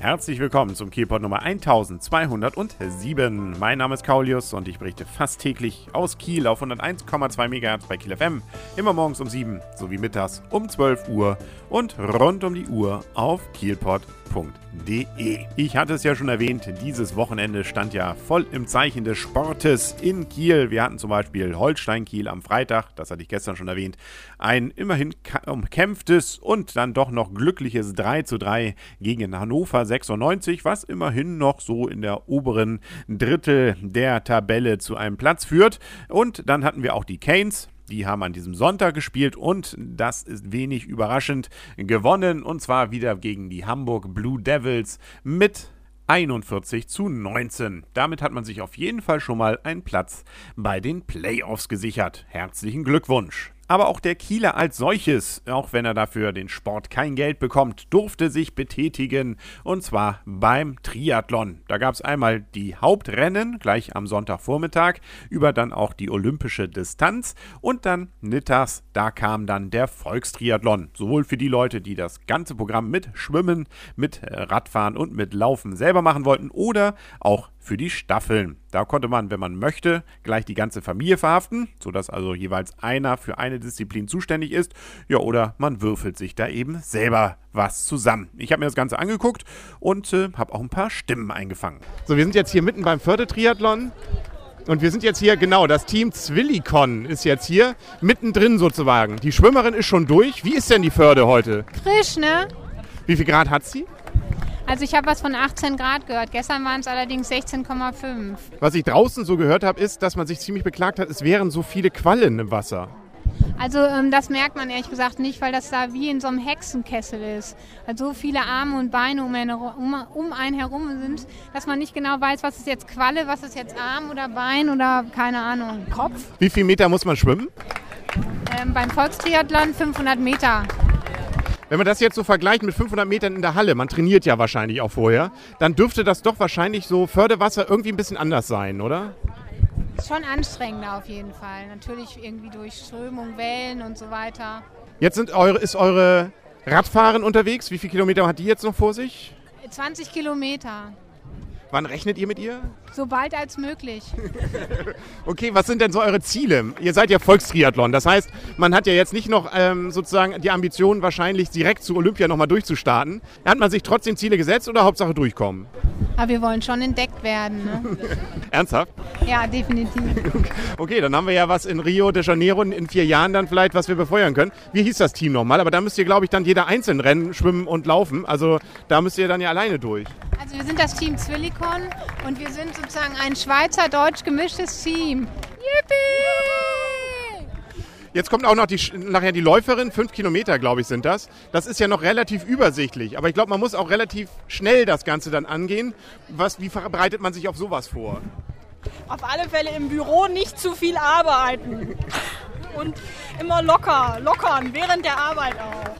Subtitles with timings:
[0.00, 3.56] Herzlich willkommen zum Kielpot Nummer 1207.
[3.60, 7.98] Mein Name ist Kaulius und ich berichte fast täglich aus Kiel auf 101,2 MHz bei
[7.98, 8.40] Kiel FM.
[8.78, 11.36] Immer morgens um 7 sowie mittags um 12 Uhr
[11.68, 15.44] und rund um die Uhr auf kielpot.de.
[15.56, 19.94] Ich hatte es ja schon erwähnt, dieses Wochenende stand ja voll im Zeichen des Sportes
[20.00, 20.70] in Kiel.
[20.70, 23.98] Wir hatten zum Beispiel Holstein-Kiel am Freitag, das hatte ich gestern schon erwähnt,
[24.38, 25.14] ein immerhin
[25.44, 31.60] umkämpftes und dann doch noch glückliches 3 zu 3 gegen Hannover 96, was immerhin noch
[31.60, 35.80] so in der oberen Drittel der Tabelle zu einem Platz führt.
[36.08, 40.22] Und dann hatten wir auch die Canes, die haben an diesem Sonntag gespielt und das
[40.22, 45.72] ist wenig überraschend gewonnen und zwar wieder gegen die Hamburg Blue Devils mit
[46.06, 47.84] 41 zu 19.
[47.92, 50.24] Damit hat man sich auf jeden Fall schon mal einen Platz
[50.56, 52.26] bei den Playoffs gesichert.
[52.28, 53.52] Herzlichen Glückwunsch!
[53.70, 57.86] Aber auch der Kieler als solches, auch wenn er dafür den Sport kein Geld bekommt,
[57.90, 59.36] durfte sich betätigen.
[59.62, 61.60] Und zwar beim Triathlon.
[61.68, 64.94] Da gab es einmal die Hauptrennen gleich am Sonntagvormittag,
[65.28, 70.90] über dann auch die olympische Distanz und dann mittags, da kam dann der Volkstriathlon.
[70.92, 75.76] Sowohl für die Leute, die das ganze Programm mit Schwimmen, mit Radfahren und mit Laufen
[75.76, 78.56] selber machen wollten oder auch für die Staffeln.
[78.70, 83.16] Da konnte man, wenn man möchte, gleich die ganze Familie verhaften, sodass also jeweils einer
[83.16, 84.72] für eine Disziplin zuständig ist.
[85.08, 88.30] Ja, oder man würfelt sich da eben selber was zusammen.
[88.36, 89.44] Ich habe mir das Ganze angeguckt
[89.78, 91.80] und äh, habe auch ein paar Stimmen eingefangen.
[92.06, 93.92] So, wir sind jetzt hier mitten beim Fördertriathlon.
[94.66, 99.16] Und wir sind jetzt hier, genau, das Team Zwillikon ist jetzt hier, mittendrin sozusagen.
[99.16, 100.44] Die Schwimmerin ist schon durch.
[100.44, 101.64] Wie ist denn die Förde heute?
[101.82, 102.46] Frisch, ne?
[103.06, 103.86] Wie viel Grad hat sie?
[104.70, 106.30] Also ich habe was von 18 Grad gehört.
[106.30, 108.36] Gestern waren es allerdings 16,5.
[108.60, 111.50] Was ich draußen so gehört habe, ist, dass man sich ziemlich beklagt hat, es wären
[111.50, 112.88] so viele Quallen im Wasser.
[113.58, 116.38] Also ähm, das merkt man ehrlich gesagt nicht, weil das da wie in so einem
[116.38, 117.56] Hexenkessel ist.
[117.84, 121.80] Also so viele Arme und Beine um einen, um, um einen herum sind, dass man
[121.80, 125.40] nicht genau weiß, was ist jetzt Qualle, was ist jetzt Arm oder Bein oder keine
[125.40, 126.14] Ahnung, Kopf.
[126.38, 127.48] Wie viele Meter muss man schwimmen?
[128.56, 130.62] Ähm, beim Volkstriathlon 500 Meter.
[131.70, 134.38] Wenn man das jetzt so vergleicht mit 500 Metern in der Halle, man trainiert ja
[134.38, 138.80] wahrscheinlich auch vorher, dann dürfte das doch wahrscheinlich so Förderwasser irgendwie ein bisschen anders sein,
[138.80, 139.14] oder?
[140.04, 141.68] Schon anstrengender auf jeden Fall.
[141.68, 144.62] Natürlich irgendwie durch Strömung, Wellen und so weiter.
[144.98, 146.32] Jetzt sind eure, ist eure
[146.66, 147.70] Radfahrerin unterwegs.
[147.70, 149.32] Wie viele Kilometer hat die jetzt noch vor sich?
[149.70, 150.92] 20 Kilometer.
[151.72, 152.60] Wann rechnet ihr mit ihr?
[152.92, 154.02] So bald als möglich.
[155.26, 156.74] okay, was sind denn so eure Ziele?
[156.80, 157.92] Ihr seid ja Volkstriathlon.
[157.92, 161.96] Das heißt, man hat ja jetzt nicht noch ähm, sozusagen die Ambition, wahrscheinlich direkt zu
[161.96, 163.22] Olympia nochmal durchzustarten.
[163.44, 165.66] Hat man sich trotzdem Ziele gesetzt oder Hauptsache durchkommen?
[166.16, 167.64] Aber wir wollen schon entdeckt werden.
[167.64, 167.98] Ne?
[168.50, 168.92] Ernsthaft?
[169.26, 170.00] Ja, definitiv.
[170.78, 173.74] Okay, dann haben wir ja was in Rio de Janeiro in vier Jahren dann vielleicht,
[173.74, 174.50] was wir befeuern können.
[174.72, 175.60] Wie hieß das Team nochmal?
[175.60, 178.24] Aber da müsst ihr, glaube ich, dann jeder einzeln rennen, schwimmen und laufen.
[178.24, 180.06] Also da müsst ihr dann ja alleine durch.
[180.50, 181.82] Also wir sind das Team Zwillikon
[182.26, 185.28] und wir sind sozusagen ein schweizer-deutsch gemischtes Team.
[185.58, 187.46] Yippie!
[188.14, 191.28] Jetzt kommt auch noch die, nachher die Läuferin, fünf Kilometer, glaube ich, sind das.
[191.52, 195.04] Das ist ja noch relativ übersichtlich, aber ich glaube, man muss auch relativ schnell das
[195.04, 195.94] Ganze dann angehen.
[196.28, 198.20] Was, wie bereitet man sich auf sowas vor?
[199.06, 201.96] Auf alle Fälle im Büro nicht zu viel arbeiten.
[202.74, 202.96] Und
[203.38, 205.99] immer locker, lockern, während der Arbeit auch.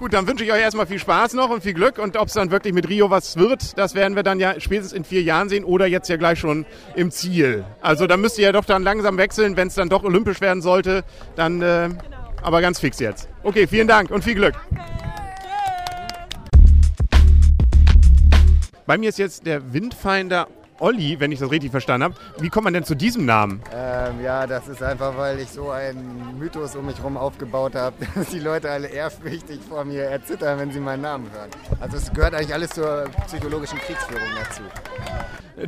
[0.00, 1.98] Gut, dann wünsche ich euch erstmal viel Spaß noch und viel Glück.
[1.98, 4.94] Und ob es dann wirklich mit Rio was wird, das werden wir dann ja spätestens
[4.94, 6.64] in vier Jahren sehen oder jetzt ja gleich schon
[6.96, 7.66] im Ziel.
[7.82, 10.62] Also da müsst ihr ja doch dann langsam wechseln, wenn es dann doch olympisch werden
[10.62, 11.04] sollte.
[11.36, 12.00] Dann äh, genau.
[12.40, 13.28] aber ganz fix jetzt.
[13.42, 14.54] Okay, vielen Dank und viel Glück.
[18.86, 20.48] Bei mir ist jetzt der Windfinder
[20.80, 22.14] Olli, wenn ich das richtig verstanden habe.
[22.38, 23.62] Wie kommt man denn zu diesem Namen?
[23.74, 27.96] Ähm, ja, das ist einfach, weil ich so einen Mythos um mich herum aufgebaut habe,
[28.14, 31.50] dass die Leute alle ehrfürchtig vor mir erzittern, wenn sie meinen Namen hören.
[31.80, 34.62] Also es gehört eigentlich alles zur psychologischen Kriegsführung dazu.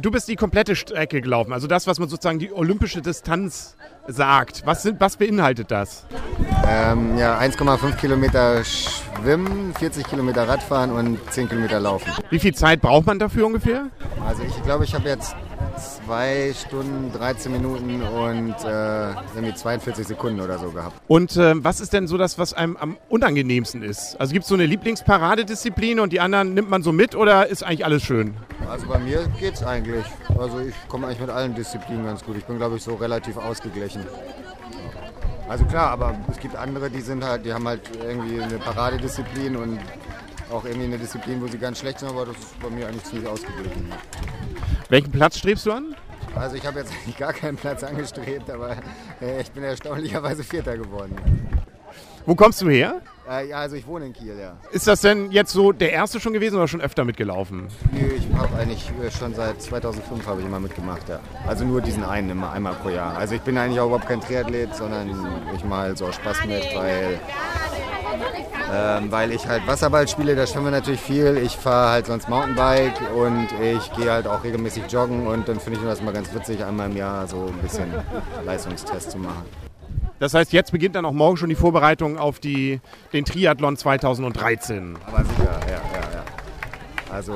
[0.01, 3.77] Du bist die komplette Strecke gelaufen, also das, was man sozusagen die olympische Distanz
[4.07, 4.63] sagt.
[4.65, 6.07] Was, sind, was beinhaltet das?
[6.67, 12.11] Ähm, ja, 1,5 Kilometer Schwimmen, 40 Kilometer Radfahren und 10 Kilometer Laufen.
[12.31, 13.91] Wie viel Zeit braucht man dafür ungefähr?
[14.27, 15.37] Also ich glaube, ich habe jetzt
[15.77, 21.01] 2 Stunden, 13 Minuten und äh, irgendwie 42 Sekunden oder so gehabt.
[21.09, 24.17] Und äh, was ist denn so das, was einem am unangenehmsten ist?
[24.21, 27.63] Also gibt es so eine Lieblingsparadedisziplin und die anderen nimmt man so mit oder ist
[27.63, 28.35] eigentlich alles schön?
[28.69, 30.05] Also bei mir geht es eigentlich.
[30.39, 32.37] Also ich komme eigentlich mit allen Disziplinen ganz gut.
[32.37, 34.03] Ich bin, glaube ich, so relativ ausgeglichen.
[35.49, 39.57] Also klar, aber es gibt andere, die sind halt, die haben halt irgendwie eine Paradedisziplin
[39.57, 39.79] und
[40.51, 43.05] auch irgendwie eine Disziplin, wo sie ganz schlecht sind, aber das ist bei mir eigentlich
[43.05, 43.93] ziemlich ausgeglichen.
[44.89, 45.95] Welchen Platz strebst du an?
[46.35, 48.77] Also ich habe jetzt eigentlich gar keinen Platz angestrebt, aber
[49.21, 51.17] äh, ich bin erstaunlicherweise Vierter geworden.
[52.25, 53.01] Wo kommst du her?
[53.29, 54.57] Äh, ja, also ich wohne in Kiel, ja.
[54.71, 57.69] Ist das denn jetzt so der erste schon gewesen oder schon öfter mitgelaufen?
[57.93, 61.21] Nö, ich habe eigentlich äh, schon seit 2005 habe ich immer mitgemacht, ja.
[61.47, 63.17] Also nur diesen einen immer einmal pro Jahr.
[63.17, 65.09] Also ich bin eigentlich auch überhaupt kein Triathlet, sondern
[65.55, 67.21] ich mache halt so Spaß mit, weil,
[68.73, 71.37] ähm, weil ich halt Wasserball spiele, da schwimmen wir natürlich viel.
[71.37, 75.79] Ich fahre halt sonst Mountainbike und ich gehe halt auch regelmäßig joggen und dann finde
[75.79, 77.93] ich das immer ganz witzig, einmal im Jahr so ein bisschen
[78.45, 79.45] Leistungstest zu machen.
[80.19, 82.81] Das heißt, jetzt beginnt dann auch morgen schon die Vorbereitung auf die,
[83.13, 84.97] den Triathlon 2013.
[85.05, 86.25] Aber sicher, ja, ja, ja.
[87.11, 87.35] Also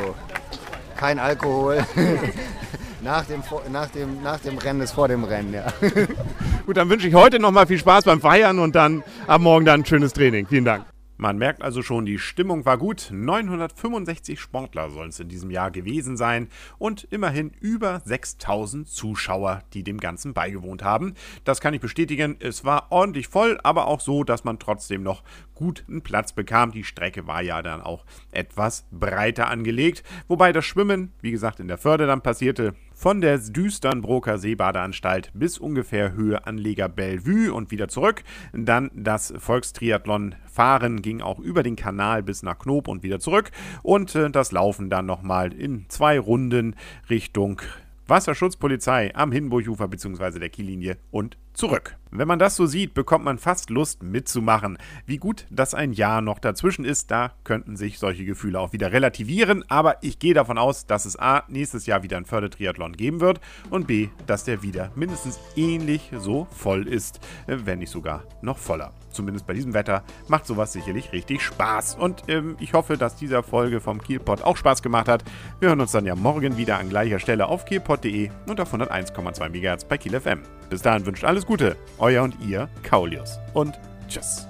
[0.97, 1.85] kein Alkohol.
[3.03, 5.65] nach, dem, nach, dem, nach dem Rennen ist vor dem Rennen, ja.
[6.67, 9.83] Gut, dann wünsche ich heute nochmal viel Spaß beim Feiern und dann ab morgen dann
[9.83, 10.49] ein schönes Training.
[10.49, 10.85] Vielen Dank.
[11.17, 13.09] Man merkt also schon, die Stimmung war gut.
[13.13, 16.49] 965 Sportler sollen es in diesem Jahr gewesen sein
[16.79, 21.15] und immerhin über 6000 Zuschauer, die dem Ganzen beigewohnt haben.
[21.45, 22.35] Das kann ich bestätigen.
[22.41, 25.23] Es war ordentlich voll, aber auch so, dass man trotzdem noch
[25.55, 26.73] gut einen Platz bekam.
[26.73, 31.69] Die Strecke war ja dann auch etwas breiter angelegt, wobei das Schwimmen, wie gesagt, in
[31.69, 32.75] der Förde dann passierte.
[32.99, 38.25] Von der Düsternbroker Seebadeanstalt bis ungefähr Höhe Anleger Bellevue und wieder zurück.
[38.55, 43.51] Dann das Volkstriathlon Fahren ging auch über den Kanal bis nach Knob und wieder zurück.
[43.83, 46.75] Und äh, das Laufen dann nochmal in zwei Runden
[47.11, 47.61] Richtung
[48.07, 50.39] Wasserschutzpolizei am Hindenburgufer bzw.
[50.39, 51.97] der Kiellinie und zurück.
[52.13, 54.79] Wenn man das so sieht, bekommt man fast Lust mitzumachen.
[55.07, 58.93] Wie gut, dass ein Jahr noch dazwischen ist, da könnten sich solche Gefühle auch wieder
[58.93, 63.21] relativieren, aber ich gehe davon aus, dass es A, nächstes Jahr wieder ein Fördertriathlon geben
[63.21, 68.59] wird und B, dass der wieder mindestens ähnlich so voll ist, wenn nicht sogar noch
[68.59, 68.93] voller.
[69.11, 71.97] Zumindest bei diesem Wetter macht sowas sicherlich richtig Spaß.
[71.97, 75.25] Und ähm, ich hoffe, dass dieser Folge vom Kielpot auch Spaß gemacht hat.
[75.59, 79.49] Wir hören uns dann ja morgen wieder an gleicher Stelle auf kielpot.de und auf 101,2
[79.49, 80.43] MHz bei Kiel FM.
[80.69, 83.39] Bis dahin wünscht alles Gute, euer und ihr, Kaulius.
[83.55, 83.79] Und
[84.09, 84.47] tschüss.